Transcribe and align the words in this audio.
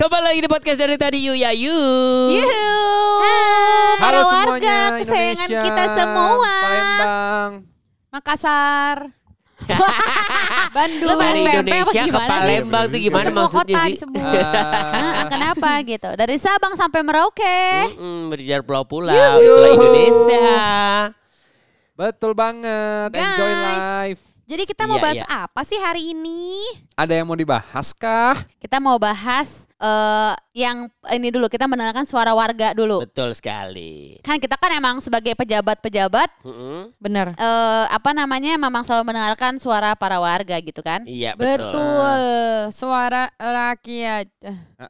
Kembali 0.00 0.24
lagi 0.24 0.40
di 0.40 0.48
podcast 0.48 0.80
dari 0.80 0.96
tadi 0.96 1.18
Yu 1.20 1.36
ya 1.36 1.52
Yu. 1.52 1.76
Yuhu. 2.32 2.64
Halo 4.00 4.00
Para 4.00 4.20
semuanya, 4.24 4.48
warga 4.48 4.76
kesayangan 4.96 5.44
Indonesia, 5.44 5.60
kita 5.60 5.84
semua. 5.92 6.54
Palembang. 6.56 7.50
Makassar. 8.08 8.96
Bandung. 10.76 11.04
Lu 11.04 11.20
dari 11.20 11.40
Indonesia 11.44 12.00
ke 12.00 12.08
gimana 12.08 12.24
sih? 12.24 12.40
Palembang 12.40 12.84
tuh 12.88 12.96
gimana 12.98 13.24
Semua 13.28 13.44
maksudnya 13.44 13.76
kota 13.76 13.80
sih? 13.84 13.96
semua. 14.00 14.24
Ah, 14.40 15.12
Nah, 15.20 15.24
kenapa 15.28 15.68
gitu? 15.84 16.10
Dari 16.16 16.36
Sabang 16.40 16.74
sampai 16.80 17.00
Merauke. 17.04 17.60
Mm-mm, 17.92 18.32
berjalan 18.32 18.64
pulau-pulau, 18.64 19.36
itulah 19.36 19.68
Indonesia. 19.68 20.60
Betul 21.92 22.32
banget. 22.32 23.12
Enjoy 23.12 23.52
Guys. 23.52 23.84
life. 24.16 24.22
Jadi 24.50 24.66
kita 24.66 24.82
mau 24.82 24.98
Iya, 24.98 25.04
bahas 25.06 25.20
iya. 25.22 25.26
apa 25.46 25.60
sih 25.62 25.78
hari 25.78 26.10
ini? 26.10 26.58
Ada 26.98 27.22
yang 27.22 27.30
mau 27.30 27.38
dibahas 27.38 27.94
kah? 27.94 28.34
Kita 28.58 28.82
mau 28.82 28.98
bahas 28.98 29.70
eh, 29.78 30.34
yang 30.58 30.90
ini 31.06 31.30
dulu. 31.30 31.46
Kita 31.46 31.70
mendengarkan 31.70 32.02
suara 32.02 32.34
warga 32.34 32.74
dulu. 32.74 33.06
Betul 33.06 33.30
sekali. 33.30 34.18
Kan 34.20 34.42
kita 34.42 34.58
kan 34.58 34.74
emang 34.74 34.98
sebagai 34.98 35.38
pejabat-pejabat 35.38 36.42
Mm-mm. 36.42 36.90
Bener. 36.98 37.30
Eh, 37.30 37.84
apa 37.94 38.10
namanya 38.10 38.58
memang 38.58 38.82
selalu 38.82 39.14
mendengarkan 39.14 39.62
suara 39.62 39.94
para 39.94 40.18
warga 40.18 40.58
gitu 40.58 40.82
kan? 40.82 41.06
Iya 41.06 41.38
betul. 41.38 41.70
Betul, 41.70 42.20
suara 42.74 43.30
rakyat. 43.38 44.26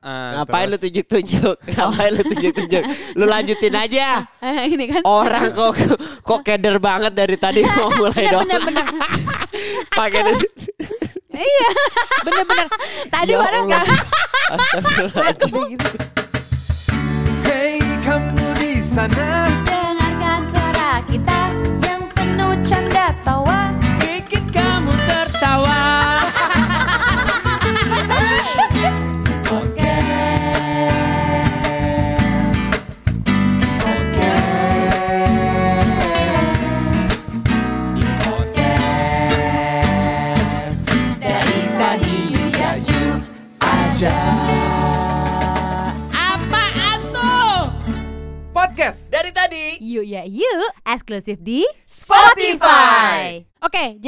Ah, 0.01 0.41
Ngapain 0.41 0.73
lu 0.73 0.81
terus. 0.81 0.84
tunjuk-tunjuk? 0.89 1.55
Ngapain 1.77 2.11
lu 2.17 2.23
tunjuk-tunjuk? 2.25 2.83
Lu 3.12 3.25
lanjutin 3.29 3.77
aja. 3.77 4.25
ini 4.73 4.89
kan. 4.89 5.05
Orang 5.05 5.53
kok 5.53 5.77
kok 6.25 6.41
keder 6.41 6.81
banget 6.81 7.12
dari 7.12 7.37
tadi 7.37 7.61
mau 7.77 7.92
mulai 7.92 8.25
dong. 8.25 8.48
Bener-bener. 8.48 8.87
Pakai 9.98 10.23
iya. 11.34 11.69
Bener-bener. 12.27 12.66
Tadi 13.10 13.32
Ya 13.32 13.38
baru 13.38 13.59
Allah. 13.66 13.84
Astagfirullahaladzim. 14.50 15.78
Hey 17.47 17.78
kamu 18.06 18.47
di 18.58 18.72
sana. 18.83 19.50
Eksklusif 51.21 51.39
di 51.45 51.61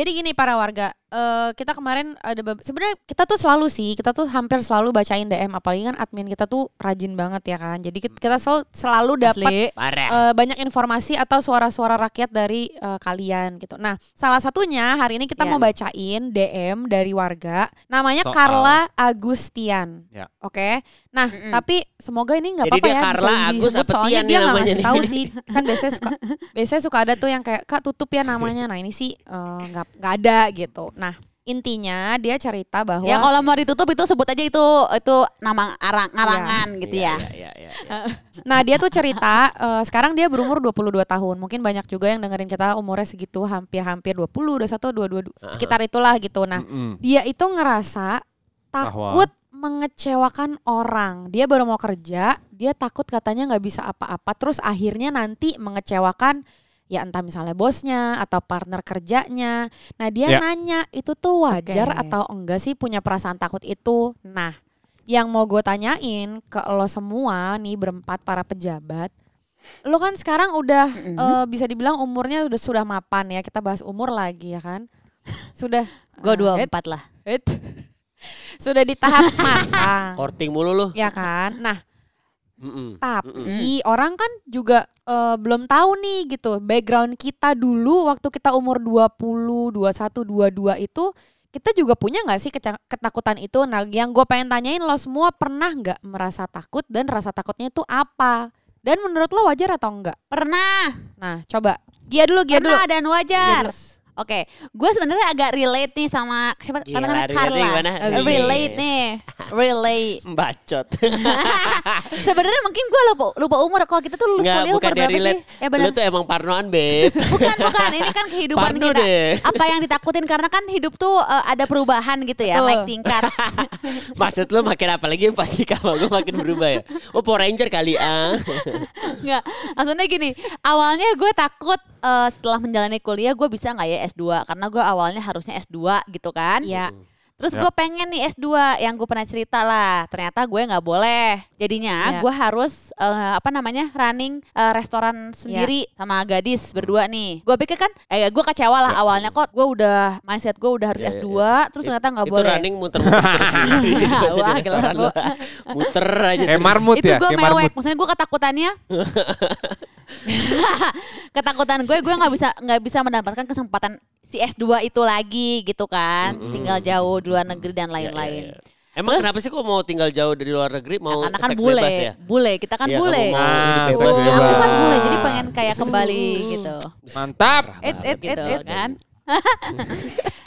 jadi 0.02 0.10
gini 0.12 0.30
para 0.32 0.54
warga, 0.54 0.90
Eh, 1.12 1.50
kita 1.52 1.76
kemarin 1.76 2.16
ada 2.24 2.40
beb- 2.40 2.64
sebenarnya 2.64 2.96
kita 3.04 3.28
tuh 3.28 3.36
selalu 3.36 3.68
sih, 3.68 3.92
kita 3.92 4.16
tuh 4.16 4.24
hampir 4.24 4.64
selalu 4.64 4.96
bacain 4.96 5.28
DM, 5.28 5.52
apalagi 5.52 5.84
kan 5.84 5.96
admin 5.98 6.24
kita 6.24 6.48
tuh 6.48 6.72
rajin 6.78 7.12
banget 7.12 7.44
ya 7.46 7.60
kan. 7.60 7.76
Jadi 7.78 8.00
kit- 8.00 8.16
kita 8.16 8.40
selalu 8.40 8.64
selalu 8.72 9.12
dapat. 9.20 9.76
Parah. 9.76 10.08
eh, 10.08 10.32
banyak 10.32 10.56
informasi 10.62 11.12
atau 11.14 11.38
suara-suara 11.38 12.00
rakyat 12.00 12.32
dari 12.32 12.72
eh, 12.72 12.96
kalian 12.96 13.60
gitu. 13.60 13.76
Nah, 13.76 13.92
salah 14.10 14.40
satunya 14.40 14.96
hari 14.96 15.20
ini 15.20 15.28
kita 15.28 15.44
Ya. 15.44 15.50
mau 15.52 15.60
bacain 15.60 16.32
DM 16.32 16.88
dari 16.88 17.12
warga, 17.12 17.68
namanya 17.86 18.24
Soal- 18.24 18.32
Carla 18.32 18.78
Agustian. 18.96 20.08
Ya. 20.08 20.32
Oke. 20.40 20.80
Nah, 21.10 21.28
Mm-mm. 21.28 21.52
tapi 21.52 21.84
semoga 21.94 22.34
ini 22.34 22.56
nggak 22.56 22.66
apa-apa 22.66 22.88
ya 22.88 23.00
Carla, 23.04 23.32
Agus, 23.48 23.72
apa 23.74 23.84
soalnya 23.86 24.20
dia 24.24 24.32
nggak 24.34 24.48
namanya 24.48 24.64
ngasih 24.64 24.74
nih? 24.74 24.84
tahu 24.84 25.00
sih. 25.04 25.24
Kan 25.46 25.62
biasanya 25.62 25.92
suka 25.92 26.10
biasanya 26.56 26.82
suka 26.82 26.98
ada 26.98 27.14
tuh 27.14 27.28
yang 27.28 27.42
kayak 27.42 27.62
Kak 27.62 27.80
tutup 27.82 28.08
ya 28.10 28.24
namanya. 28.24 28.64
Nah, 28.64 28.76
ini 28.76 28.90
sih 28.90 29.12
eh, 29.12 29.60
nggak 29.68 29.91
nggak 29.98 30.12
ada 30.22 30.38
gitu. 30.54 30.90
Nah, 30.94 31.14
intinya 31.42 32.14
dia 32.22 32.38
cerita 32.38 32.86
bahwa 32.86 33.02
Ya 33.02 33.18
kalau 33.18 33.42
mau 33.42 33.58
ditutup 33.58 33.90
itu 33.90 34.06
sebut 34.06 34.30
aja 34.30 34.42
itu 34.46 34.64
itu 34.94 35.16
nama 35.42 35.74
arang 35.82 36.10
ngarangan 36.14 36.66
gitu 36.78 36.96
ya. 37.02 37.18
Iya, 37.18 37.50
iya, 37.58 37.70
iya. 37.70 37.70
Nah 38.48 38.62
dia 38.62 38.78
tuh 38.78 38.86
cerita 38.88 39.50
eh, 39.50 39.82
sekarang 39.82 40.14
dia 40.14 40.30
berumur 40.30 40.62
22 40.62 41.02
tahun. 41.02 41.36
Mungkin 41.42 41.58
banyak 41.58 41.90
juga 41.90 42.14
yang 42.14 42.22
dengerin 42.22 42.46
kita 42.46 42.78
umurnya 42.78 43.06
segitu 43.06 43.42
hampir-hampir 43.42 44.14
20, 44.14 44.30
21, 44.30 45.26
22 45.34 45.54
sekitar 45.58 45.82
itulah 45.82 46.14
gitu. 46.22 46.46
Nah 46.46 46.62
Mm-mm. 46.62 47.02
dia 47.02 47.26
itu 47.26 47.42
ngerasa 47.42 48.22
takut 48.70 49.28
mengecewakan 49.50 50.58
orang. 50.66 51.30
Dia 51.30 51.46
baru 51.46 51.62
mau 51.62 51.78
kerja, 51.78 52.34
dia 52.50 52.72
takut 52.74 53.06
katanya 53.06 53.50
nggak 53.50 53.62
bisa 53.62 53.82
apa-apa. 53.86 54.34
Terus 54.34 54.58
akhirnya 54.58 55.14
nanti 55.14 55.54
mengecewakan 55.58 56.42
ya 56.92 57.00
entah 57.00 57.24
misalnya 57.24 57.56
bosnya 57.56 58.20
atau 58.20 58.44
partner 58.44 58.84
kerjanya. 58.84 59.72
Nah 59.96 60.08
dia 60.12 60.36
Ya. 60.36 60.38
nanya 60.38 60.84
itu 60.92 61.16
tuh 61.16 61.48
wajar 61.48 61.88
Oke. 61.88 62.00
atau 62.04 62.28
enggak 62.28 62.60
sih 62.60 62.76
punya 62.76 63.00
perasaan 63.00 63.40
takut 63.40 63.64
itu. 63.64 64.12
Nah 64.20 64.52
yang 65.08 65.32
mau 65.32 65.48
gue 65.48 65.64
tanyain 65.64 66.44
ke 66.46 66.60
lo 66.68 66.84
semua 66.84 67.56
nih 67.56 67.74
berempat 67.74 68.20
para 68.20 68.44
pejabat. 68.44 69.08
Lo 69.82 69.96
kan 69.96 70.12
sekarang 70.12 70.52
udah 70.52 70.86
Mm-mm. 70.92 71.16
eh, 71.16 71.44
bisa 71.48 71.64
dibilang 71.64 71.96
umurnya 71.96 72.44
udah 72.44 72.60
sudah 72.60 72.84
mapan 72.84 73.32
ya. 73.32 73.40
Kita 73.40 73.64
bahas 73.64 73.80
umur 73.80 74.12
lagi 74.12 74.52
ya 74.52 74.60
kan. 74.60 74.84
Sudah 75.54 75.88
Gue 76.20 76.34
eh, 76.34 76.38
dua 76.38 76.52
empat 76.60 76.84
lah. 76.86 77.02
sudah 78.62 78.82
di 78.84 78.94
tahap 78.94 79.32
matang. 79.42 80.14
Korting 80.14 80.50
mulu 80.52 80.70
lu. 80.70 80.86
ya 80.94 81.10
kan? 81.10 81.56
Nah, 81.58 81.78
Mm-mm. 82.62 83.02
tapi 83.02 83.82
orang 83.82 84.14
kan 84.14 84.30
juga 84.46 84.86
eh, 85.02 85.34
belum 85.34 85.66
tahu 85.66 85.90
nih 85.98 86.20
gitu 86.38 86.62
background 86.62 87.18
kita 87.18 87.58
dulu 87.58 88.06
waktu 88.06 88.30
kita 88.30 88.54
umur 88.54 88.78
20, 88.78 89.74
21, 89.74 90.22
22 90.78 90.86
itu 90.86 91.04
kita 91.52 91.76
juga 91.76 91.92
punya 91.92 92.24
nggak 92.24 92.40
sih 92.40 92.48
ketakutan 92.88 93.36
itu? 93.36 93.68
Nah, 93.68 93.84
yang 93.84 94.16
gue 94.16 94.24
pengen 94.24 94.48
tanyain 94.48 94.80
lo 94.80 94.96
semua 94.96 95.28
pernah 95.36 95.68
nggak 95.68 96.00
merasa 96.00 96.48
takut 96.48 96.80
dan 96.88 97.04
rasa 97.04 97.28
takutnya 97.28 97.68
itu 97.68 97.84
apa? 97.84 98.48
Dan 98.80 99.04
menurut 99.04 99.28
lo 99.30 99.46
wajar 99.46 99.76
atau 99.76 99.92
enggak? 99.92 100.16
Pernah. 100.32 100.96
Nah, 101.20 101.44
coba 101.44 101.76
Gia 102.08 102.24
dulu, 102.24 102.42
Gia 102.48 102.58
dulu. 102.58 102.72
Pernah 102.72 102.84
dan 102.88 103.04
wajar. 103.04 103.64
Gia 103.68 103.68
dulu. 103.68 103.72
Oke, 104.12 104.44
gue 104.68 104.90
sebenarnya 104.92 105.24
agak 105.26 105.56
relate 105.56 105.92
nih 105.94 106.04
sama 106.04 106.52
siapa 106.60 106.84
Gila, 106.84 107.00
namanya 107.00 107.24
relate 107.24 107.32
Carla. 107.32 107.56
gimana? 107.64 107.90
Eh, 107.96 108.10
Relate 108.20 108.74
nih, 108.76 109.02
relate. 109.48 110.20
Bacot. 110.36 110.86
Sebenarnya 112.28 112.60
mungkin 112.60 112.84
gue 112.84 113.02
lupa 113.08 113.24
lupa 113.36 113.56
umur. 113.64 113.80
Kalau 113.84 114.00
kita 114.00 114.14
tuh 114.14 114.28
lulus 114.28 114.44
Enggak, 114.44 114.56
kuliah 114.60 114.72
umur 114.72 114.82
berapa 114.84 115.08
relate. 115.08 115.40
sih? 115.40 115.64
Ya 115.64 115.68
benar. 115.68 115.84
Lu 115.84 115.96
tuh 115.96 116.04
emang 116.04 116.24
parnoan, 116.24 116.66
Beb. 116.68 117.08
Bukan, 117.32 117.56
bukan. 117.58 117.88
Ini 117.90 118.10
kan 118.12 118.26
kehidupan 118.28 118.62
Parno 118.68 118.88
kita. 118.90 119.00
deh. 119.00 119.28
Apa 119.40 119.64
yang 119.66 119.80
ditakutin 119.80 120.24
karena 120.24 120.48
kan 120.48 120.64
hidup 120.68 120.92
tuh 120.94 121.16
eh, 121.16 121.44
ada 121.48 121.64
perubahan 121.64 122.20
gitu 122.22 122.42
ya, 122.44 122.60
naik 122.60 122.84
tingkat. 122.84 123.22
Maksud 124.14 124.46
lu 124.52 124.60
makin 124.60 124.88
apa 124.92 125.06
lagi 125.08 125.32
pasti 125.32 125.64
sama 125.64 125.96
gue 125.96 126.10
makin 126.10 126.34
berubah 126.36 126.68
ya? 126.68 126.80
Oh 127.10 127.24
Power 127.24 127.40
Ranger 127.40 127.68
kali 127.68 127.96
ah. 127.96 128.36
Enggak, 129.18 129.42
maksudnya 129.72 130.04
gini, 130.04 130.30
awalnya 130.60 131.08
gue 131.16 131.30
takut 131.32 131.80
eh, 131.98 132.28
setelah 132.28 132.60
menjalani 132.60 133.00
kuliah 133.00 133.32
gue 133.32 133.48
bisa 133.48 133.72
nggak 133.72 133.88
ya 133.88 133.98
S2 134.04 134.22
karena 134.44 134.66
gue 134.66 134.82
awalnya 134.82 135.20
harusnya 135.20 135.54
S2 135.56 135.78
gitu 136.08 136.30
kan. 136.30 136.60
Ya. 136.62 136.90
Terus 137.32 137.58
Ya. 137.58 137.60
gue 137.60 137.72
pengen 137.74 138.06
nih 138.06 138.22
S2 138.28 138.46
yang 138.78 138.94
gue 138.94 139.02
pernah 139.02 139.26
cerita 139.26 139.60
lah. 139.60 140.06
Ternyata 140.06 140.46
gue 140.46 140.62
nggak 140.62 140.78
boleh. 140.80 141.42
Jadinya 141.56 141.96
Ya. 142.08 142.20
gue 142.20 142.30
harus 142.30 142.94
eh, 142.94 143.10
apa 143.34 143.50
namanya 143.50 143.90
running 143.90 144.38
eh, 144.46 144.70
restoran 144.70 145.34
sendiri 145.34 145.90
sama 145.92 146.22
gadis 146.22 146.70
berdua 146.70 147.10
nih. 147.10 147.42
Gue 147.42 147.56
pikir 147.56 147.74
kan, 147.76 147.90
eh 148.06 148.30
gue 148.30 148.44
kecewa 148.44 148.78
lah 148.80 148.92
awalnya 148.94 149.28
kok 149.28 149.50
gue 149.50 149.66
udah 149.66 150.22
mindset 150.22 150.54
gue 150.54 150.70
udah 150.70 150.86
harus 150.88 151.02
Ya, 151.02 151.10
ya, 151.10 151.18
S2 151.18 151.26
ya. 151.34 151.56
terus 151.68 151.82
ternyata 151.82 152.06
nggak 152.10 152.26
Itu 152.26 152.32
boleh. 152.32 152.46
running 152.48 152.74
muter-muter 152.76 153.18
Wah, 154.38 154.54
restoran 154.54 154.62
gila, 154.62 154.90
lu. 154.94 155.10
Muter 155.74 156.06
aja 156.06 156.38
Eh 156.38 156.46
terus. 156.46 156.62
marmut 156.62 156.96
itu 156.96 157.08
ya, 157.08 157.18
gue 157.18 157.26
kayak 157.26 157.40
mewek 157.40 157.50
marmut. 157.58 157.72
maksudnya 157.74 157.96
gue 157.96 158.08
ketakutannya 158.14 158.70
ketakutan 161.34 161.82
gue 161.82 161.98
gue 161.98 162.14
nggak 162.14 162.32
bisa 162.32 162.48
nggak 162.56 162.80
bisa 162.80 162.98
mendapatkan 163.00 163.44
kesempatan 163.44 163.96
si 164.24 164.36
S2 164.36 164.64
itu 164.84 165.00
lagi 165.00 165.60
gitu 165.62 165.84
kan 165.84 166.32
tinggal 166.50 166.78
jauh 166.78 167.20
di 167.20 167.28
luar 167.28 167.44
negeri 167.44 167.72
dan 167.72 167.88
Ya, 167.88 167.88
ya, 167.88 167.94
lain-lain 167.94 168.44
ya. 168.48 168.58
Emang 168.92 169.16
Terus- 169.16 169.24
kenapa 169.24 169.38
sih 169.40 169.48
kok 169.48 169.64
mau 169.64 169.80
tinggal 169.80 170.12
jauh 170.12 170.36
dari 170.36 170.52
luar 170.52 170.68
negeri 170.70 171.00
Nah, 171.00 171.04
mau 171.06 171.20
karena 171.22 171.38
kan 171.38 171.50
seks 171.50 171.60
bule 171.60 171.80
bebas 171.80 171.96
ya? 171.98 172.12
bule 172.18 172.52
kita 172.60 172.74
kan 172.76 172.86
kamu 172.86 172.98
bule 172.98 173.24
mau 173.28 173.40
Ah, 173.40 173.84
aku 173.88 174.00
kan 174.54 174.70
bule 174.78 174.96
jadi 175.00 175.18
pengen 175.18 175.46
kayak 175.50 175.76
kembali 175.76 176.24
gitu 176.50 176.76
Mantap. 177.10 177.64
Et, 177.80 177.96
et, 177.96 177.96
et, 178.04 178.16
gitu 178.20 178.44
et. 178.52 178.62
kan 178.62 178.90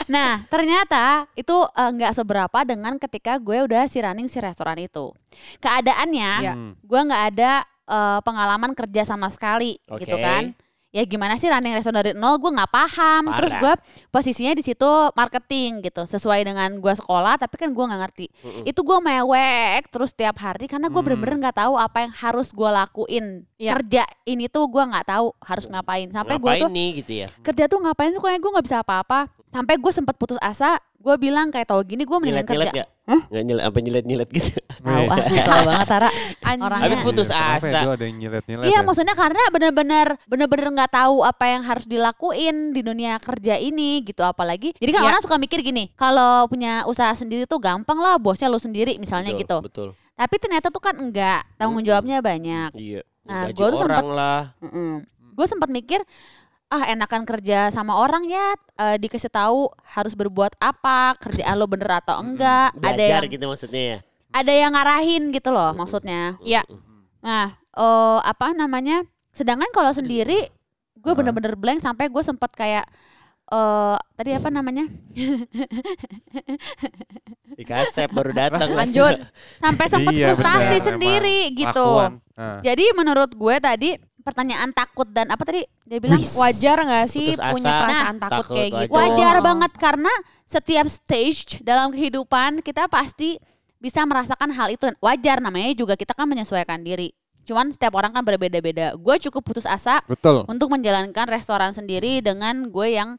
Nah, 0.06 0.46
ternyata 0.46 1.26
itu 1.34 1.50
eh, 1.50 1.90
nggak 1.90 2.12
seberapa 2.14 2.58
dengan 2.62 2.94
ketika 2.94 3.42
gue 3.42 3.66
udah 3.66 3.90
si 3.90 3.98
running 3.98 4.30
si 4.30 4.38
restoran 4.38 4.78
itu. 4.78 5.10
Keadaannya, 5.58 6.32
Ya. 6.38 6.54
Gue 6.78 7.00
nggak 7.02 7.24
ada 7.34 7.66
eh, 7.86 8.20
pengalaman 8.20 8.72
kerja 8.72 9.02
sama 9.04 9.26
sekali, 9.28 9.78
Oke. 9.86 10.04
gitu 10.04 10.18
kan? 10.18 10.52
ya 10.86 11.04
gimana 11.04 11.36
sih 11.36 11.44
running 11.44 11.76
restoran 11.76 12.00
dari 12.00 12.16
nol 12.16 12.40
gue 12.40 12.48
nggak 12.48 12.72
paham 12.72 13.28
terus 13.36 13.52
Parah. 13.52 13.60
gue 13.60 13.72
posisinya 14.08 14.56
di 14.56 14.64
situ 14.64 14.88
marketing 15.12 15.84
gitu 15.84 16.08
sesuai 16.08 16.40
dengan 16.40 16.72
gue 16.72 16.88
sekolah 16.88 17.36
tapi 17.36 17.60
kan 17.60 17.68
gue 17.68 17.84
nggak 17.84 18.00
ngerti 18.00 18.26
itu 18.64 18.80
gue 18.80 18.98
mewek 19.04 19.92
terus 19.92 20.16
tiap 20.16 20.40
hari 20.40 20.64
karena 20.64 20.88
gue 20.88 20.96
Hmm. 20.96 21.04
bener-bener 21.04 21.36
nggak 21.42 21.58
tahu 21.60 21.76
apa 21.76 22.00
yang 22.00 22.12
harus 22.16 22.48
gue 22.48 22.70
lakuin 22.70 23.44
Iya. 23.60 23.76
kerja 23.76 24.02
ini 24.24 24.48
tuh 24.48 24.64
gue 24.66 24.80
nggak 24.80 25.04
tahu 25.06 25.36
harus 25.44 25.64
ngapain 25.68 26.08
sampai 26.08 26.40
gue 26.40 26.52
tuh 26.64 26.70
nih 26.72 26.88
gitu 27.04 27.12
ya? 27.12 27.28
kerja 27.44 27.64
tuh 27.68 27.78
ngapain 27.80 28.10
sih 28.10 28.22
kayak 28.22 28.40
gue 28.40 28.50
nggak 28.56 28.64
bisa 28.64 28.78
apa-apa 28.80 29.28
sampai 29.56 29.74
gue 29.74 29.88
sempat 29.90 30.14
putus 30.14 30.36
asa 30.38 30.76
gue 30.96 31.14
bilang 31.16 31.48
kayak 31.48 31.64
tau 31.66 31.80
gini 31.80 32.02
gue 32.02 32.12
mendingan 32.12 32.42
Nyilet-nyilet 32.42 32.68
kerja 32.68 32.82
gak? 32.82 32.88
Nggak 33.30 33.42
nyilet, 33.42 33.62
apa 33.62 33.78
nyilet-nyilet 33.78 34.28
gitu? 34.28 34.58
tahu 34.82 35.06
ah 35.06 35.62
banget 35.64 35.86
Tara. 35.86 36.08
Orangnya- 36.44 36.82
Habis 36.82 36.98
putus 37.00 37.28
Kenapa 37.28 37.62
ya? 37.62 37.70
asa. 37.72 37.78
Ada 37.88 38.04
yang 38.04 38.16
nyilet-nyilet 38.18 38.64
Iya 38.66 38.74
ya? 38.74 38.80
maksudnya 38.82 39.14
karena 39.14 39.42
bener-bener 39.48 40.06
bener-bener 40.24 40.66
nggak 40.72 40.92
tahu 40.92 41.22
apa 41.22 41.44
yang 41.46 41.62
harus 41.62 41.86
dilakuin 41.86 42.56
di 42.70 42.80
dunia 42.80 43.16
kerja 43.16 43.54
ini 43.56 44.02
gitu 44.02 44.20
apalagi 44.20 44.74
jadi 44.74 44.90
kan 44.90 45.00
Iya. 45.00 45.08
orang 45.08 45.22
suka 45.22 45.36
mikir 45.36 45.62
gini 45.62 45.88
kalau 45.94 46.44
punya 46.46 46.82
usaha 46.84 47.10
sendiri 47.12 47.44
tuh 47.44 47.56
gampang 47.56 47.96
lah 47.96 48.18
bosnya 48.18 48.46
lu 48.46 48.58
sendiri 48.58 48.94
misalnya 48.96 49.30
Betul, 49.30 49.40
gitu 49.40 49.56
Betul. 49.62 49.88
tapi 50.12 50.34
ternyata 50.36 50.68
tuh 50.68 50.82
kan 50.82 50.94
enggak 50.94 51.46
tanggung 51.56 51.78
Mm-mm. 51.78 51.88
jawabnya 51.88 52.18
banyak 52.18 52.70
Iya. 52.74 53.00
Nah, 53.22 53.50
gua 53.50 53.68
tuh 53.68 53.80
orang 53.80 54.06
lah. 54.08 54.40
gue 55.36 55.46
sempat 55.46 55.66
mikir 55.68 55.98
ah 56.68 56.82
enakan 56.84 57.22
kerja 57.22 57.70
sama 57.70 57.94
orang 57.94 58.24
ya 58.24 58.52
eh, 58.76 58.96
dikasih 58.96 59.28
tahu 59.28 59.70
harus 59.86 60.12
berbuat 60.12 60.56
apa 60.58 61.14
kerjaan 61.16 61.54
lo 61.54 61.64
bener 61.64 61.96
atau 61.96 62.18
enggak 62.18 62.74
ada 62.74 62.92
Belajar 62.92 63.20
yang 63.22 63.30
gitu 63.30 63.44
maksudnya 63.46 63.82
ya. 63.86 63.98
ada 64.32 64.52
yang 64.52 64.70
ngarahin 64.72 65.22
gitu 65.30 65.48
loh 65.50 65.70
maksudnya 65.72 66.34
Iya. 66.42 66.60
Nah, 67.18 67.54
eh, 67.54 68.18
apa 68.20 68.50
namanya? 68.50 69.02
Sedangkan 69.30 69.66
kalau 69.70 69.90
sendiri, 69.90 70.46
gue 70.96 71.12
bener-bener 71.12 71.54
blank 71.54 71.78
sampai 71.78 72.06
gue 72.06 72.20
sempat 72.20 72.50
kayak 72.50 72.82
eh 73.46 73.96
tadi 74.14 74.30
apa 74.32 74.48
namanya? 74.48 74.86
Di 77.56 77.62
kasep 77.62 78.10
baru 78.10 78.30
datang. 78.30 78.68
Lanjut. 78.70 79.14
Sampai 79.58 79.84
sempat 79.86 80.12
Iya, 80.12 80.34
frustasi 80.34 80.76
bener, 80.76 80.86
sendiri 80.86 81.38
emang. 81.46 81.58
gitu. 81.58 81.88
Nah. 82.36 82.58
Jadi 82.60 82.84
menurut 82.92 83.30
gue 83.32 83.54
tadi 83.58 83.90
pertanyaan 84.26 84.74
takut 84.74 85.06
dan 85.06 85.30
apa 85.30 85.46
tadi 85.46 85.62
dia 85.86 86.02
bilang 86.02 86.18
Wis. 86.18 86.34
Wajar 86.34 86.82
gak 86.82 87.06
sih 87.06 87.30
Putus 87.30 87.38
asa. 87.38 87.54
punya 87.54 87.70
perasaan 87.78 87.94
Nah, 88.12 88.22
takut, 88.26 88.34
takut, 88.42 88.56
kayak 88.58 88.70
gitu? 88.74 88.90
wajar. 88.90 88.98
wajar 88.98 89.34
Oh. 89.34 89.42
banget 89.44 89.72
karena 89.78 90.12
setiap 90.42 90.86
stage 90.86 91.40
dalam 91.62 91.94
kehidupan 91.94 92.58
kita 92.60 92.90
pasti 92.90 93.38
bisa 93.78 94.02
merasakan 94.02 94.50
hal 94.50 94.68
itu. 94.68 94.90
Wajar 94.98 95.38
namanya 95.38 95.70
juga 95.72 95.94
kita 95.94 96.10
kan 96.10 96.26
menyesuaikan 96.26 96.82
diri. 96.82 97.14
Cuman 97.46 97.70
setiap 97.70 97.94
orang 97.94 98.10
kan 98.10 98.26
berbeda-beda. 98.26 98.98
Gue 98.98 99.22
cukup 99.22 99.46
putus 99.46 99.62
asa 99.62 100.02
Betul. 100.02 100.42
untuk 100.44 100.66
menjalankan 100.66 101.30
restoran 101.30 101.70
sendiri 101.70 102.18
dengan 102.18 102.66
gue 102.66 102.88
yang 102.90 103.14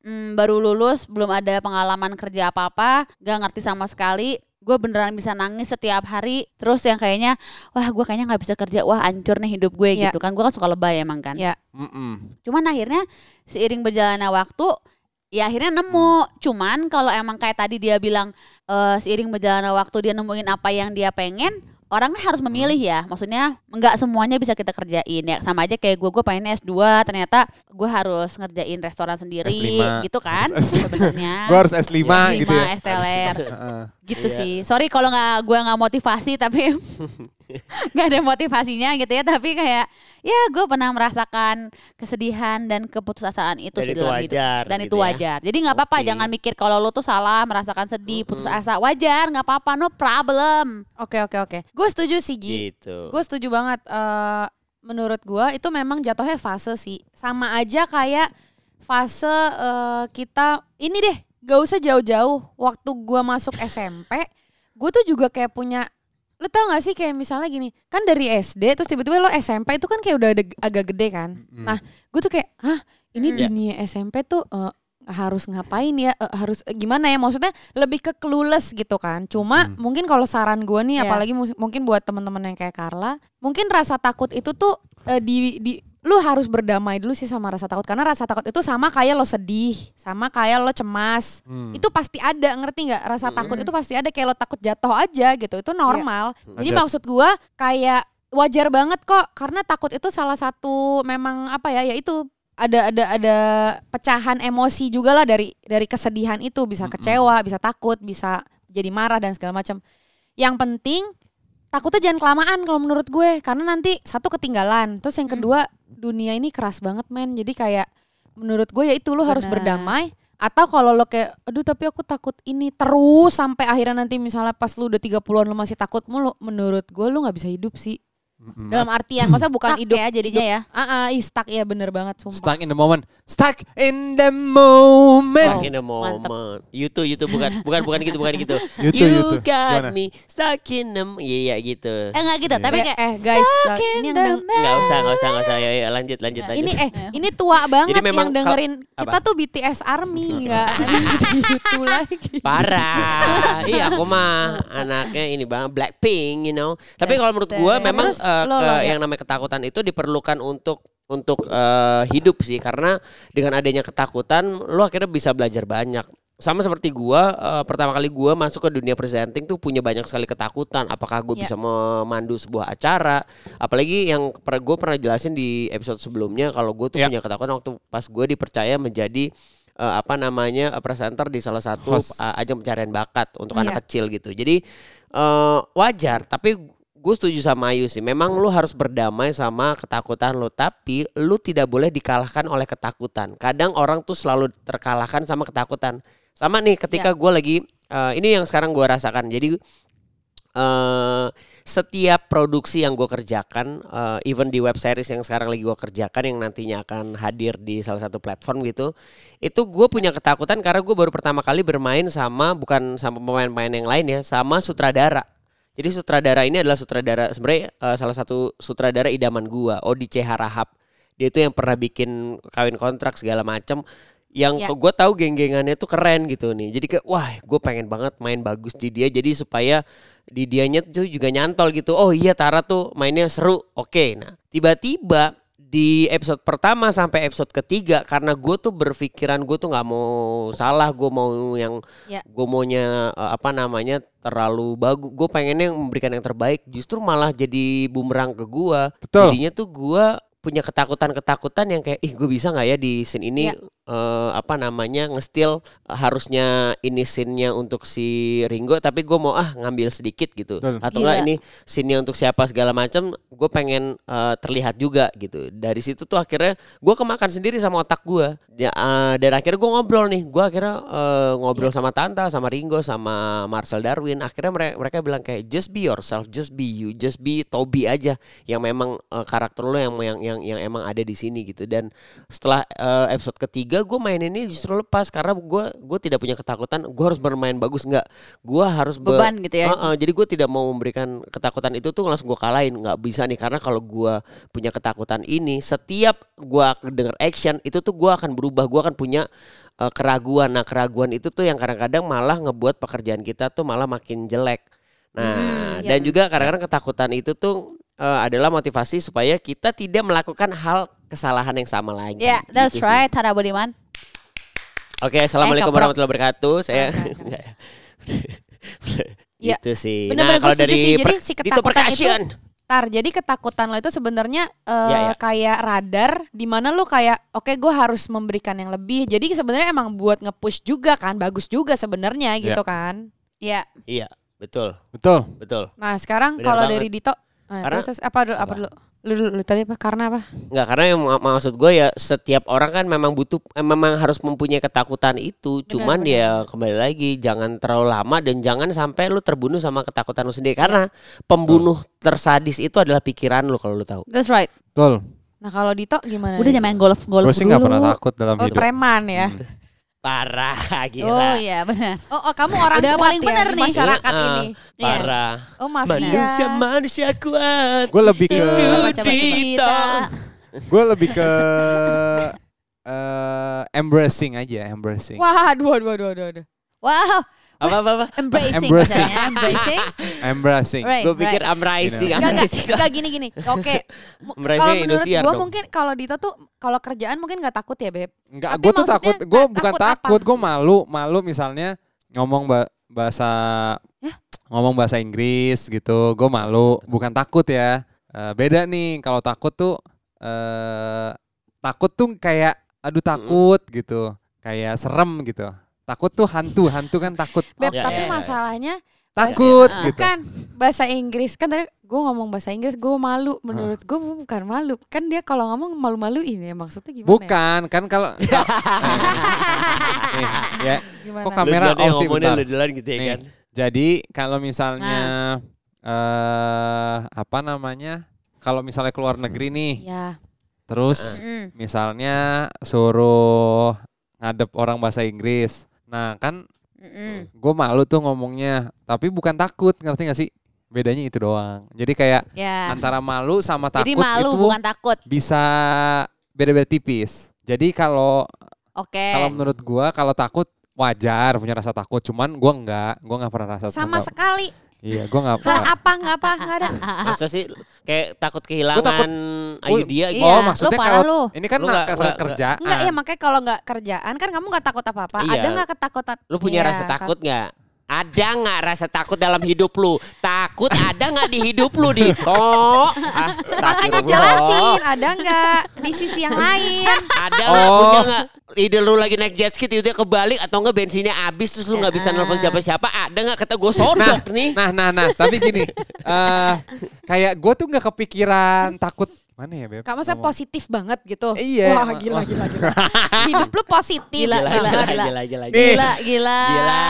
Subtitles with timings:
[0.00, 5.32] mm, baru lulus belum ada pengalaman kerja apa-apa gak ngerti sama sekali gue beneran bisa
[5.32, 7.34] nangis setiap hari terus yang kayaknya
[7.70, 10.08] wah gue kayaknya nggak bisa kerja wah hancur nih hidup gue Iya.
[10.08, 11.58] gitu kan gue kan suka lebay emang kan Iya.
[11.72, 12.38] Mm-mm.
[12.40, 13.02] cuman akhirnya
[13.44, 14.66] seiring berjalannya waktu
[15.28, 18.30] ya akhirnya nemu cuman kalau emang kayak tadi dia bilang
[18.64, 21.50] eh, seiring berjalannya waktu dia nemuin apa yang dia pengen
[21.88, 25.96] orang kan harus memilih ya maksudnya nggak semuanya bisa kita kerjain ya sama aja kayak
[25.96, 26.72] gue gue pengen S2
[27.02, 30.00] ternyata gue harus ngerjain restoran sendiri S5.
[30.02, 30.80] gitu kan Harus S5.
[30.82, 32.64] sebenarnya Gue harus S5 S5, gitu ya.
[32.74, 33.82] STLR Heeh.
[34.12, 34.36] Gitu Iya.
[34.36, 36.72] sih sorry kalau nggak gue nggak motivasi tapi
[37.92, 39.84] nggak ada motivasinya gitu ya tapi kayak
[40.20, 44.78] ya gue pernah merasakan kesedihan dan keputusasaan itu Dan sih itu dalam hidup wajar dan
[44.78, 45.02] gitu itu ya.
[45.04, 46.06] wajar jadi nggak apa-apa Oke.
[46.08, 50.86] jangan mikir kalau lo tuh salah merasakan sedih putus asa wajar nggak apa-apa no problem
[50.94, 51.58] Oke oke oke.
[51.68, 52.56] Gue setuju sih Gi.
[52.70, 53.10] Gitu.
[53.10, 53.82] Gue setuju banget.
[53.84, 54.46] eh
[54.80, 57.02] menurut gue itu memang jatuhnya fase sih.
[57.10, 58.30] Sama aja kayak
[58.78, 61.18] fase eh, kita ini deh.
[61.42, 62.38] Gak usah jauh-jauh.
[62.54, 64.14] Waktu gue masuk SMP,
[64.72, 65.84] gue tuh juga kayak punya
[66.36, 69.86] lo tau gak sih kayak misalnya gini kan dari SD terus tiba-tiba lo SMP itu
[69.86, 71.62] kan kayak udah ada, agak gede kan Mm-mm.
[71.62, 73.38] nah gue tuh kayak hah ini Mm.
[73.38, 74.74] dunia SMP tuh eh,
[75.06, 79.70] harus ngapain ya Eh, harus eh, gimana ya maksudnya lebih ke clueless gitu kan cuma
[79.70, 79.78] Hmm.
[79.78, 81.06] mungkin kalau saran gue nih Iya.
[81.06, 84.74] apalagi mus- mungkin buat teman-teman yang kayak Carla mungkin rasa takut itu tuh
[85.06, 87.86] eh, di di lu harus berdamai dulu sih sama rasa takut.
[87.86, 91.46] Karena rasa takut itu sama kayak lo sedih sama kayak lo cemas.
[91.46, 91.70] Hmm.
[91.70, 93.02] itu pasti ada ngerti nggak?
[93.06, 93.38] Rasa Mm-mm.
[93.38, 95.62] takut itu pasti ada kayak lo takut jatuh aja gitu.
[95.62, 96.34] Itu normal.
[96.58, 96.78] Jadi Ada.
[96.82, 98.02] maksud gua kayak
[98.34, 99.30] wajar banget kok.
[99.38, 102.26] Karena takut itu salah satu memang apa ya yaitu
[102.58, 103.36] ada ada ada
[103.94, 106.66] pecahan emosi juga lah dari dari kesedihan itu.
[106.66, 106.98] Bisa Mm-mm.
[106.98, 109.78] kecewa bisa takut bisa jadi marah dan segala macam.
[110.34, 111.02] Yang penting
[111.70, 113.38] takutnya jangan kelamaan kalau menurut gue.
[113.38, 114.98] Karena nanti satu ketinggalan.
[114.98, 115.38] Terus yang Hmm.
[115.96, 117.36] Dunia ini keras banget men.
[117.36, 117.88] Jadi kayak
[118.36, 120.12] menurut gue ya itu lo harus berdamai.
[120.42, 124.74] Atau kalau lo kayak aduh tapi aku takut ini terus sampai akhirnya nanti misalnya pas
[124.74, 128.02] lu udah 30-an lo masih takut mulu menurut gue lu nggak bisa hidup sih
[128.42, 131.88] Dalam artian maksudnya bukan Stuck hidup ya jadinya ya ah ah, ih, stuck ya bener
[131.88, 133.02] banget sumpah Stuck in the moment.
[133.22, 135.46] Stuck in the moment.
[135.48, 136.26] Stuck in the mantep.
[136.26, 136.60] moment.
[136.70, 138.56] YouTube, YouTube bukan, bukan, bukan gitu, bukan gitu.
[138.78, 139.42] YouTube, you YouTube.
[139.42, 139.90] got Gimana?
[139.90, 141.94] me stuck in the, iya iya gitu.
[142.08, 142.60] eh nggak gitu Iya.
[142.60, 145.44] tapi eh, kayak eh guys Stuck ini yang the deng- Nggak usah, nggak usah, nggak
[145.44, 145.56] usah.
[145.56, 146.60] Ya, ya, lanjut, lanjut, lanjut.
[146.60, 149.22] ini eh ini tua banget Jadi memang yang dengerin kal- kita apa?
[149.22, 150.68] tuh BTS Army nggak
[151.46, 153.62] itu lagi Parah.
[153.64, 154.34] iya, aku mah
[154.68, 156.74] anaknya ini bang Blackpink, you know.
[156.96, 158.80] Tapi kalau menurut gua memang eh, lo, ke- lo, ya.
[158.88, 162.96] yang namanya ketakutan itu diperlukan untuk untuk eh, hidup sih karena
[163.30, 166.06] dengan adanya ketakutan lo akhirnya bisa belajar banyak.
[166.40, 170.24] Sama seperti gua eh, pertama kali gua masuk ke dunia presenting tuh punya banyak sekali
[170.24, 170.88] ketakutan.
[170.88, 171.46] Apakah gue Ya.
[171.46, 173.22] bisa memandu sebuah acara?
[173.56, 177.06] Apalagi yang gue pernah jelasin di episode sebelumnya kalau gue tuh Ya.
[177.06, 179.30] punya ketakutan waktu pas gue dipercaya menjadi
[179.72, 182.18] eh, apa namanya eh, presenter di salah satu Host.
[182.18, 183.62] uh, ajang pencarian bakat untuk Iya.
[183.62, 184.34] anak kecil gitu.
[184.34, 184.64] Jadi
[185.12, 186.56] eh, wajar, tapi
[187.02, 187.98] gue setuju sama Ayu sih.
[187.98, 193.34] Memang lu harus berdamai sama ketakutan lu, tapi lu tidak boleh dikalahkan oleh ketakutan.
[193.34, 195.98] Kadang orang tuh selalu terkalahkan sama ketakutan.
[196.38, 197.56] Sama nih ketika gue lagi
[197.90, 199.26] eh, ini yang sekarang gue rasakan.
[199.26, 199.58] Jadi
[200.52, 201.26] eh
[201.64, 206.22] setiap produksi yang gue kerjakan, eh, even di web series yang sekarang lagi gue kerjakan
[206.28, 208.92] yang nantinya akan hadir di salah satu platform gitu,
[209.40, 213.88] itu gue punya ketakutan karena gue baru pertama kali bermain sama bukan sama pemain-pemain yang
[213.88, 215.24] lain ya, sama sutradara.
[215.72, 220.76] Jadi sutradara ini adalah sutradara sebenarnya eh, salah satu sutradara idaman gua, Odi C Harahap.
[221.16, 223.84] Dia itu yang pernah bikin kawin kontrak segala macam.
[224.32, 224.68] Yang Ya.
[224.72, 226.72] gue tahu geng-gengannya tuh keren gitu nih.
[226.72, 229.12] Jadi kayak wah gue pengen banget main bagus di dia.
[229.12, 229.84] Jadi supaya
[230.24, 231.92] di dianya tuh juga nyantol gitu.
[231.92, 233.60] Oh iya Tara tuh mainnya seru.
[233.76, 234.16] Oke.
[234.16, 235.36] Nah tiba-tiba
[235.72, 240.92] di episode pertama sampai episode ketiga karena gue tuh berpikiran gue tuh nggak mau salah
[240.92, 242.20] gue mau yang Ya.
[242.20, 245.08] gue maunya eh, apa namanya terlalu bagus.
[245.16, 248.80] Gue pengennya memberikan yang terbaik justru malah jadi bumerang ke gue
[249.32, 250.04] jadinya tuh gue
[250.42, 253.54] punya ketakutan-ketakutan yang kayak ih gue bisa nggak ya di scene ini Ya.
[253.86, 259.54] eh, apa namanya ngestil eh, harusnya ini scene-nya untuk si Ringo tapi gue mau ah
[259.54, 260.78] ngambil sedikit gitu Betul.
[260.82, 261.24] atau enggak Gila.
[261.26, 266.18] ini scene-nya untuk siapa segala macam gue pengen eh, terlihat juga gitu dari situ tuh
[266.18, 270.42] akhirnya gue kemakan sendiri sama otak gue ya, eh, dan akhirnya gue ngobrol nih gue
[270.42, 275.46] akhirnya eh, ngobrol sama Tanta sama Ringo sama Marcel Darwin akhirnya mereka mereka bilang kayak
[275.46, 279.78] just be yourself just be you just be Toby aja yang memang eh, karakter lo
[279.78, 281.68] yang yang yang yang emang ada di sini gitu.
[281.68, 281.92] Dan
[282.32, 286.88] setelah eh, episode ketiga gue main ini justru lepas karena gue gue tidak punya ketakutan
[286.88, 287.84] gue harus bermain bagus.
[287.84, 288.08] Nggak
[288.40, 289.68] gue harus be- Beban gitu ya.
[289.72, 292.74] Heeh, jadi gue tidak mau memberikan ketakutan itu tuh langsung gue kalahin.
[292.80, 294.14] Nggak bisa nih karena kalau gue
[294.50, 298.64] punya ketakutan ini setiap gue denger action itu tuh gue akan berubah.
[298.66, 299.28] Gue akan punya
[299.80, 300.56] eh, keraguan.
[300.56, 304.64] Nah keraguan itu tuh yang kadang-kadang malah ngebuat pekerjaan kita tuh malah makin jelek.
[305.12, 310.50] Nah Hmm, dan juga kadang-kadang ketakutan itu tuh eh, adalah motivasi supaya kita tidak melakukan
[310.50, 312.88] hal kesalahan yang sama lagi Ya, that's Gitu sih.
[312.88, 313.72] right, Tara Budiman.
[315.00, 315.76] Oke, assalamualaikum keprok.
[315.90, 316.56] warahmatullahi wabarakatuh.
[316.62, 316.94] Saya
[317.26, 317.42] ya.
[319.42, 320.06] Ya, Gitu sih.
[320.06, 320.94] bener-bener nah, kalau dari sih.
[320.94, 322.20] Jadi per- si ketakutan percussion.
[322.62, 325.14] Tar, jadi ketakutan lo itu sebenarnya eh, Ya, ya.
[325.18, 329.04] kayak radar di mana lo kayak oke gue harus memberikan yang lebih.
[329.04, 333.10] Jadi sebenarnya emang buat nge-push juga kan, bagus juga sebenarnya gitu kan.
[333.36, 334.06] Ya, Iya,
[334.38, 335.26] betul, Betul.
[335.36, 335.74] betul.
[335.74, 337.10] Nah, sekarang Bener kalau dari Dito
[337.52, 338.54] nah, Karena- terus apa dulu apa apa?
[338.56, 338.70] dulu?
[339.02, 339.74] Lu, lu, lu tadi apa?
[339.74, 340.20] Karena apa?
[340.48, 344.16] Enggak, karena yang mak- maksud gue ya setiap orang kan memang butuh eh, memang harus
[344.18, 345.60] mempunyai ketakutan itu.
[345.64, 350.30] Cuman ya kembali lagi jangan terlalu lama dan jangan sampai lu terbunuh sama ketakutan lu
[350.30, 350.86] sendiri karena
[351.24, 354.06] pembunuh tersadis itu adalah pikiran lu kalau lu tahu.
[354.06, 354.48] that's right.
[354.70, 355.02] Betul.
[355.36, 356.38] Nah, kalau Dito gimana?
[356.38, 356.54] Udah nih?
[356.54, 357.66] jangan main golf golf Gue sih nggak dulu.
[357.66, 358.54] pernah takut dalam Oh, hidup.
[358.54, 359.26] preman ya.
[360.02, 361.38] Parah, Oh gila.
[361.38, 361.94] iya benar.
[362.10, 363.64] Oh, oh, kamu orang Udah kuat paling ya nih.
[363.70, 364.46] masyarakat Heeh, ini.
[364.74, 364.86] Iya.
[364.98, 365.34] Parah.
[365.62, 365.94] Oh, mafia.
[365.94, 367.86] Manusia manusia kuat.
[367.86, 369.78] Gue lebih ke Itu kita.
[370.58, 371.30] gue lebih ke
[372.82, 375.22] eh embracing aja, embracing.
[375.22, 376.44] Wah, aduh, aduh, aduh, aduh.
[376.82, 377.22] Wow,
[377.62, 378.06] Apa apa apa?
[378.18, 379.06] embracing Embracing.
[379.06, 379.80] katanya, embracing.
[380.34, 380.84] Embracing.
[380.84, 381.50] Right, Gue pikir right.
[382.10, 382.66] You enggak, rising.
[382.68, 383.28] enggak gini gini.
[383.46, 383.74] Oke.
[384.42, 385.40] Mereka Kalau menurut dong.
[385.40, 388.10] mungkin kalau Dito tuh kalau kerjaan mungkin nggak takut ya, Beb.
[388.26, 389.14] Enggak, Tapi gue tuh takut.
[389.14, 391.78] nggak Gue bukan takut gue malu, malu misalnya
[392.10, 393.30] ngomong ba- bahasa
[394.02, 394.16] Yah?
[394.50, 396.12] ngomong bahasa Inggris gitu.
[396.12, 397.86] Gue malu, bukan takut ya.
[398.10, 399.78] Eh, beda nih kalau takut tuh
[400.18, 401.10] eh
[401.58, 404.12] takut tuh kayak aduh takut gitu.
[404.38, 405.46] Kayak serem gitu.
[405.82, 407.42] Takut tuh hantu, hantu kan takut.
[407.54, 408.10] Beb, Ya, tapi ya, ya.
[408.10, 408.74] masalahnya
[409.12, 409.84] Takut Ah.
[409.84, 409.98] gitu.
[409.98, 410.18] kan
[410.56, 415.04] bahasa Inggris kan tadi gue ngomong bahasa Inggris gue malu menurut gue bukan malu kan
[415.04, 417.10] dia kalau ngomong malu-malu ini maksudnya gimana ya?
[417.12, 418.16] Bukan, kan kalau
[420.62, 420.76] ya.
[421.02, 422.36] gimana Kok kamera Lu off sih ngomongnya bentar.
[422.38, 423.08] lu duluan gitu ya Nih.
[423.08, 423.20] kan.
[423.52, 425.00] Jadi kalau misalnya
[425.82, 428.08] eh apa namanya?
[428.38, 430.18] Kalau misalnya keluar negeri nih, ya
[430.64, 431.52] terus Mm.
[431.52, 432.16] misalnya
[432.58, 433.76] suruh
[434.16, 435.68] ngadep orang bahasa Inggris.
[435.92, 436.48] Nah, kan
[436.80, 437.28] Mm-mm.
[437.30, 440.30] gue malu tuh ngomongnya, tapi bukan takut, ngerti gak sih?
[440.66, 441.68] Bedanya itu doang.
[441.70, 442.72] Jadi kayak Ya.
[442.72, 444.96] antara malu sama takut Jadi malu itu bukan takut.
[445.04, 445.42] bisa
[446.32, 447.28] beda-beda tipis.
[447.44, 448.24] Jadi kalau
[448.72, 449.12] Oke.
[449.12, 453.48] kalau menurut gua kalau takut wajar punya rasa takut, cuman gua enggak, gua nggak pernah
[453.52, 454.08] rasa sama takut.
[454.08, 454.46] sekali
[454.82, 455.62] Iya, gua nggak pernah.
[455.70, 456.68] apa nggak apa nggak ada
[457.06, 457.46] Masa sih
[457.82, 459.14] kayak takut kehilangan takut-
[459.62, 460.26] ayu dia Iya, gitu.
[460.26, 461.20] oh, lu maksudnya parah kalau lu.
[461.32, 462.56] ini kan Lu nggak- karena nggak- kerjaan.
[462.58, 465.32] Enggak ya makanya kalau nggak kerjaan kan kamu nggak takut apa apa Iya.
[465.32, 467.48] ada nggak ketakutan Lu punya Iya, rasa takut nggak?
[467.84, 470.00] Ada nggak rasa takut dalam hidup lu?
[470.18, 472.32] Takut ada nggak di hidup lu Dito?
[473.12, 477.78] Ah, makanya jelasin ada nggak di sisi yang lain Ada nggak Oh.
[477.78, 478.24] punya nggak?
[478.52, 481.92] Ide lu lagi naik jet ski tiba-tiba kebalik atau enggak bensinnya habis terus lu nggak
[481.92, 482.14] bisa Ya.
[482.14, 482.84] nelfon siapa-siapa?
[482.84, 484.50] Ada nggak kata gue sodok nih?
[484.52, 486.54] Nah, nah, nah, tapi gini, eh
[487.02, 489.08] kayak gue tuh nggak kepikiran takut
[489.42, 489.82] Mana ya, Beb?
[489.82, 490.30] Kamu saya Ngomong.
[490.30, 491.34] positif banget gitu.
[491.34, 491.74] Iya.
[491.74, 492.70] Wah, gila gila gila.
[493.26, 494.22] Hidup lu positif.
[494.22, 494.86] Gila, Gila, gila, gila, gila.
[494.86, 495.46] gila, gila, gila.
[495.50, 496.38] Gila, gila.
[496.46, 496.80] Gila.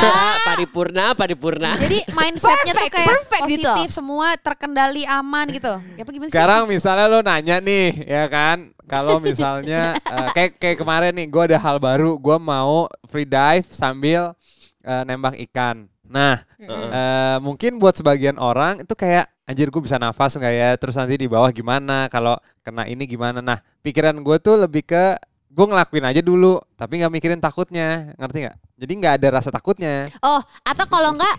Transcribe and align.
Paripurna, 0.48 1.04
paripurna. 1.12 1.70
Jadi 1.76 2.08
mindsetnya 2.16 2.72
tuh 2.72 2.88
kayak 2.88 3.08
perfect 3.12 3.44
gitu. 3.52 3.68
positif 3.68 3.88
semua 3.92 4.40
terkendali 4.40 5.04
aman 5.04 5.52
gitu. 5.52 5.76
Ya 6.00 6.08
apa 6.08 6.10
gimana 6.16 6.28
sih? 6.32 6.32
Sekarang 6.32 6.62
misalnya 6.64 7.06
lo 7.12 7.20
nanya 7.20 7.60
nih, 7.60 8.08
ya 8.08 8.24
kan? 8.32 8.72
Kalau 8.88 9.20
misalnya 9.20 10.00
eh, 10.16 10.28
kayak 10.32 10.56
kayak 10.56 10.76
kemarin 10.80 11.12
nih, 11.12 11.28
gue 11.28 11.42
ada 11.52 11.60
hal 11.60 11.76
baru, 11.76 12.16
gue 12.16 12.36
mau 12.40 12.88
free 13.04 13.28
dive 13.28 13.68
sambil 13.68 14.32
eh, 14.80 15.02
nembak 15.04 15.36
ikan. 15.52 15.84
Nah, 16.08 16.40
eh, 16.58 17.36
mungkin 17.44 17.76
buat 17.76 17.94
sebagian 17.94 18.40
orang 18.40 18.80
itu 18.82 18.94
kayak 18.96 19.28
anjir 19.44 19.68
gue 19.68 19.82
bisa 19.84 20.00
nafas 20.00 20.36
nggak 20.40 20.54
ya? 20.56 20.70
Terus 20.80 20.96
nanti 20.96 21.20
di 21.20 21.28
bawah 21.28 21.52
gimana? 21.52 22.08
Kalau 22.08 22.40
kena 22.64 22.88
ini 22.88 23.04
gimana? 23.04 23.44
Nah, 23.44 23.60
pikiran 23.84 24.16
gue 24.24 24.36
tuh 24.40 24.56
lebih 24.64 24.84
ke 24.88 25.16
gue 25.48 25.66
ngelakuin 25.68 26.06
aja 26.06 26.20
dulu, 26.20 26.60
tapi 26.76 27.00
nggak 27.00 27.12
mikirin 27.12 27.40
takutnya, 27.40 28.14
ngerti 28.16 28.46
nggak? 28.46 28.56
Jadi 28.78 28.92
nggak 28.94 29.14
ada 29.20 29.28
rasa 29.40 29.50
takutnya. 29.50 30.06
Oh, 30.22 30.38
atau 30.62 30.86
kalau 30.86 31.16
enggak 31.16 31.34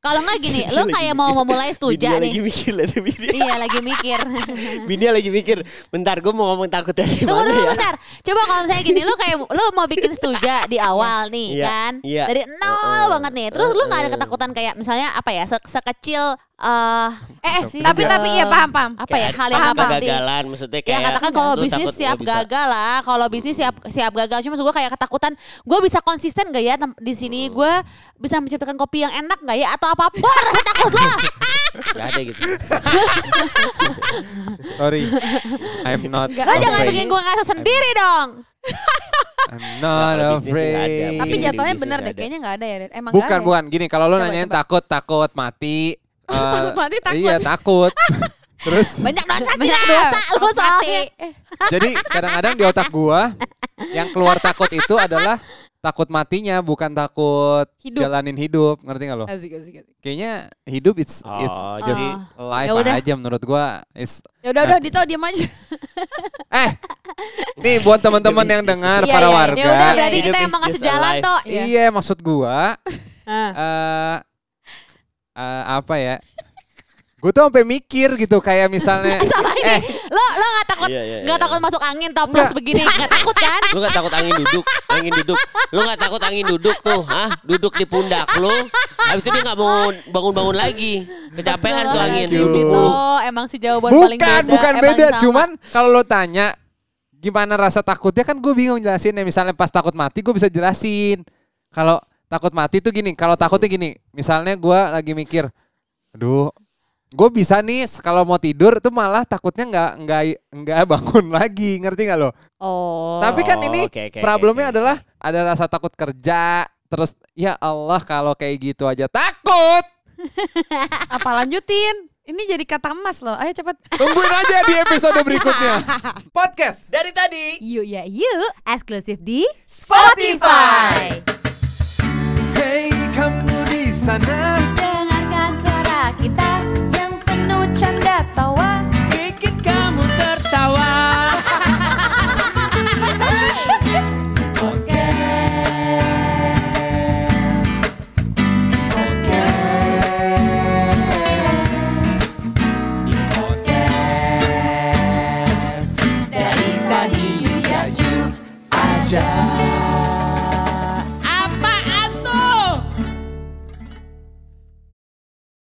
kalau 0.00 0.18
enggak 0.18 0.40
gini, 0.40 0.64
lu 0.72 0.82
kayak 0.86 1.12
mau 1.12 1.30
memulai 1.34 1.70
stuja 1.70 2.08
Bini 2.10 2.24
lagi 2.26 2.32
nih. 2.32 2.42
mikir 2.42 2.72
tuh 2.82 3.00
Bini. 3.00 3.26
Iya, 3.30 3.54
lagi 3.54 3.78
mikir. 3.78 4.18
Bini 4.88 5.06
lagi 5.06 5.28
mikir. 5.28 5.58
Bentar, 5.88 6.16
gue 6.18 6.32
mau 6.32 6.48
ngomong 6.50 6.66
takutnya 6.66 7.04
Tunggu 7.04 7.20
gimana 7.22 7.46
dulu 7.46 7.60
ya? 7.60 7.70
bentar. 7.70 7.94
Coba 8.20 8.40
kalau 8.42 8.60
misalnya 8.64 8.82
gini, 8.82 9.00
lu 9.02 9.14
kayak 9.14 9.36
lu 9.44 9.64
mau 9.70 9.84
bikin 9.84 10.12
stuja 10.12 10.64
di 10.64 10.80
awal 10.90 11.28
nih 11.28 11.48
Iya, 11.54 11.64
kan. 11.64 11.92
iya. 12.00 12.24
Dari 12.24 12.42
nol 12.48 12.80
Heeh. 12.80 13.06
banget 13.10 13.32
nih. 13.34 13.46
Terus 13.50 13.68
lu 13.70 13.82
nggak 13.84 14.00
ada 14.00 14.10
ketakutan 14.10 14.50
kayak 14.50 14.74
misalnya 14.74 15.08
apa 15.12 15.30
ya? 15.30 15.44
se- 15.44 15.68
sekecil 15.68 16.34
eh 16.60 17.08
Eh, 17.40 17.48
eh 17.56 17.62
sih, 17.66 17.80
tapi 17.80 18.04
tapi 18.04 18.28
iya 18.30 18.44
paham 18.44 18.68
paham. 18.68 18.92
apa 18.94 19.16
ya 19.16 19.32
hal 19.32 19.48
yang 19.48 19.64
apa 19.66 19.80
nanti? 19.82 20.04
kegagalan 20.04 20.44
maksudnya 20.46 20.76
Ya 20.76 20.84
kayak 20.84 21.00
katakan 21.08 21.30
kalau 21.32 21.52
bisnis 21.56 21.88
takut 21.88 21.96
siap 21.96 22.18
gagal 22.20 22.66
lah. 22.68 22.96
Kalau 23.00 23.26
bisnis 23.26 23.56
siap 23.56 23.74
siap 23.88 24.12
gagal. 24.12 24.38
Cuma 24.40 24.52
maksud 24.52 24.64
gue 24.64 24.76
kayak 24.76 24.90
ketakutan. 24.92 25.32
Gue 25.62 25.78
bisa 25.80 25.98
konsisten 26.00 26.44
gak 26.46 26.60
ya 26.60 26.76
di 27.00 27.14
sini? 27.14 27.48
Hmm. 27.48 27.56
Gue 27.56 27.72
bisa 28.18 28.36
menciptakan 28.38 28.76
kopi 28.76 29.00
yang 29.00 29.12
enak 29.14 29.40
gak 29.40 29.56
ya? 29.56 29.72
Atau 29.72 29.88
apa 29.88 30.12
pun 30.12 30.20
rasa 30.46 30.62
takut 30.62 30.92
lo. 30.92 31.10
Gak 31.96 32.06
ada 32.06 32.20
gitu. 32.20 32.40
Sorry, 34.76 35.02
I'm 35.82 36.02
not. 36.08 36.28
Lo 36.30 36.54
jangan 36.54 36.80
bikin 36.84 37.06
gue 37.06 37.20
ngerasa 37.20 37.44
sendiri 37.46 37.90
dong. 37.94 38.28
I'm 39.48 39.64
not 39.80 40.14
ada. 40.14 40.36
afraid. 40.36 41.18
Tapi 41.18 41.34
Iya, 41.34 41.50
jatuhnya 41.50 41.74
bener 41.74 41.98
deh, 42.00 42.12
kayaknya 42.12 42.38
nggak 42.38 42.54
ada 42.60 42.66
ya. 42.66 42.76
Emang 42.92 43.12
Bukan, 43.12 43.38
ya? 43.40 43.42
bukan. 43.42 43.62
Gini, 43.66 43.86
kalau 43.88 44.06
lo 44.06 44.16
Coba, 44.16 44.28
nanyain 44.28 44.46
coba. 44.46 44.56
takut, 44.62 44.84
takut 44.84 45.30
mati. 45.32 45.96
Takut 46.30 46.74
mati, 46.76 46.96
takut. 47.00 47.18
Iya, 47.18 47.36
takut. 47.38 47.92
Terus, 48.60 49.00
Banyak 49.00 49.24
dosa 49.24 49.50
sih 49.50 49.60
Banyak 49.62 49.82
dosa 49.84 50.18
lu 50.30 50.48
soalnya. 50.52 50.68
mati. 50.76 51.28
Jadi 51.70 51.88
kadang-kadang 52.04 52.54
di 52.54 52.64
otak 52.64 52.88
gua 52.88 53.32
yang 53.90 54.08
keluar 54.10 54.36
takut 54.36 54.68
itu 54.68 54.94
adalah 54.94 55.40
takut 55.80 56.04
matinya, 56.06 56.60
bukan 56.60 56.92
takut 56.92 57.64
Hidup. 57.80 58.04
jalanin 58.04 58.36
hidup. 58.36 58.84
Ngerti 58.84 59.02
gak 59.02 59.16
lo? 59.16 59.24
Asik 59.24 59.56
asik 59.56 59.80
asik. 59.80 59.96
Kayaknya 59.98 60.32
hidup 60.62 61.00
it's 61.00 61.24
Oh, 61.24 61.40
it's 61.40 61.60
jadi 61.82 62.06
Oh. 62.36 62.52
life 62.52 62.68
Ya 62.68 62.72
udah. 62.76 62.92
aja 62.94 63.12
menurut 63.16 63.40
gua. 63.40 63.80
It's 63.90 64.20
Ya 64.38 64.52
udah 64.52 64.62
udah 64.66 64.78
Dito 64.78 65.00
diam 65.02 65.24
aja. 65.24 65.46
eh 66.60 66.70
nih 67.56 67.80
buat 67.80 67.96
teman-teman 67.98 68.44
yang 68.44 68.60
dengar 68.62 69.00
just- 69.02 69.08
para 69.08 69.18
Iya, 69.18 69.24
iya, 69.26 69.38
warga. 69.38 69.56
Ya 69.56 69.64
udah 69.64 69.72
Iya, 69.72 69.92
berarti 69.96 70.18
kita 70.22 70.38
emang 70.38 70.60
ngasih 70.60 70.74
just 70.74 70.84
jalan 70.84 71.12
toh. 71.18 71.40
Iya. 71.42 71.62
Iya, 71.64 71.84
maksud 71.88 72.18
gua 72.20 72.76
Ah. 73.24 74.20
Eh 75.30 75.40
eh, 75.40 75.62
apa 75.68 75.94
ya? 75.96 76.16
Gue 77.20 77.36
tuh 77.36 77.44
sampai 77.44 77.68
mikir 77.68 78.16
gitu 78.16 78.40
kayak 78.40 78.72
misalnya 78.72 79.20
Sama 79.28 79.52
ini. 79.52 79.68
eh 79.68 79.80
Lo 80.08 80.16
lo 80.16 80.46
gak 80.50 80.66
takut 80.66 80.88
Iya, 80.88 81.02
iya, 81.04 81.16
nggak 81.20 81.36
iya. 81.36 81.44
takut 81.44 81.58
masuk 81.60 81.82
angin 81.84 82.10
toples 82.10 82.48
Nggak. 82.48 82.56
begini 82.56 82.80
nggak 82.80 83.12
takut 83.12 83.36
kan? 83.36 83.60
Lu 83.70 83.78
gak 83.78 83.92
takut 83.92 84.12
angin 84.16 84.32
duduk, 84.34 84.64
angin 84.88 85.12
duduk. 85.14 85.38
Lu 85.68 85.78
gak 85.84 86.00
takut 86.00 86.20
angin 86.24 86.44
duduk 86.48 86.76
tuh, 86.80 87.02
hah? 87.04 87.28
Duduk 87.44 87.72
di 87.76 87.84
pundak 87.84 88.24
lu. 88.34 88.48
Habis 88.96 89.20
itu 89.20 89.30
dia 89.30 89.42
gak 89.44 89.54
bangun 89.54 89.94
bangun-bangun 90.08 90.56
lagi. 90.56 91.04
Kecapean 91.30 91.92
tuh 91.92 92.00
angin. 92.00 92.24
Thank 92.24 92.40
you. 92.40 92.48
Dito 92.48 92.84
emang 93.20 93.44
si 93.46 93.56
jawaban 93.60 93.90
paling 93.92 94.16
bukan 94.16 94.40
beda. 94.40 94.52
bukan 94.56 94.72
emang 94.72 94.82
beda 94.82 95.06
sama. 95.06 95.20
cuman 95.20 95.48
kalau 95.68 95.88
lo 95.92 96.02
tanya 96.02 96.56
gimana 97.12 97.52
rasa 97.54 97.84
takutnya 97.84 98.24
kan 98.24 98.34
gue 98.34 98.52
bingung 98.56 98.80
jelasin 98.80 99.12
ya 99.12 99.22
misalnya 99.22 99.52
pas 99.52 99.68
takut 99.68 99.92
mati 99.92 100.24
gue 100.24 100.32
bisa 100.32 100.48
jelasin 100.48 101.20
kalau 101.68 102.00
takut 102.30 102.54
mati 102.54 102.78
tuh 102.78 102.94
gini 102.94 103.10
kalau 103.12 103.34
takutnya 103.34 103.66
gini 103.66 103.90
misalnya 104.14 104.54
gue 104.54 104.80
lagi 104.94 105.12
mikir 105.12 105.50
aduh 106.14 106.54
gue 107.10 107.28
bisa 107.28 107.58
nih 107.58 107.90
kalau 107.98 108.22
mau 108.22 108.38
tidur 108.38 108.78
tuh 108.78 108.94
malah 108.94 109.26
takutnya 109.26 109.66
nggak 109.66 109.90
nggak 110.06 110.22
nggak 110.62 110.78
bangun 110.86 111.26
lagi 111.42 111.82
ngerti 111.82 112.06
nggak 112.06 112.18
lo 112.18 112.30
Oh. 112.62 113.18
tapi 113.18 113.42
kan 113.42 113.58
ini 113.58 113.90
oke, 113.90 114.14
oke, 114.14 114.18
problemnya 114.22 114.70
oke, 114.70 114.72
oke. 114.72 114.78
adalah 114.78 114.96
ada 115.18 115.38
rasa 115.44 115.66
takut 115.66 115.90
kerja 115.90 116.64
terus 116.86 117.18
ya 117.34 117.58
Allah 117.58 117.98
kalau 118.00 118.38
kayak 118.38 118.72
gitu 118.72 118.86
aja 118.86 119.10
takut 119.10 119.82
Apa 121.16 121.32
lanjutin? 121.32 121.96
Ini 122.28 122.42
jadi 122.44 122.64
kata 122.68 122.92
emas 122.92 123.24
loh. 123.24 123.32
Ayo 123.32 123.56
cepet. 123.56 123.72
tungguin 123.96 124.28
aja 124.28 124.56
di 124.68 124.74
episode 124.76 125.16
berikutnya 125.24 125.74
podcast 126.36 126.92
Dari 126.92 127.08
tadi. 127.10 127.56
Yuk 127.64 127.88
ya 127.88 128.04
yuk. 128.04 128.52
Eksklusif 128.62 129.16
di 129.16 129.48
Spotify. 129.64 131.24
Di 131.24 131.39
sana. 134.00 134.40
Dengarkan 134.40 134.40
suara 134.40 134.59
kita 134.59 134.59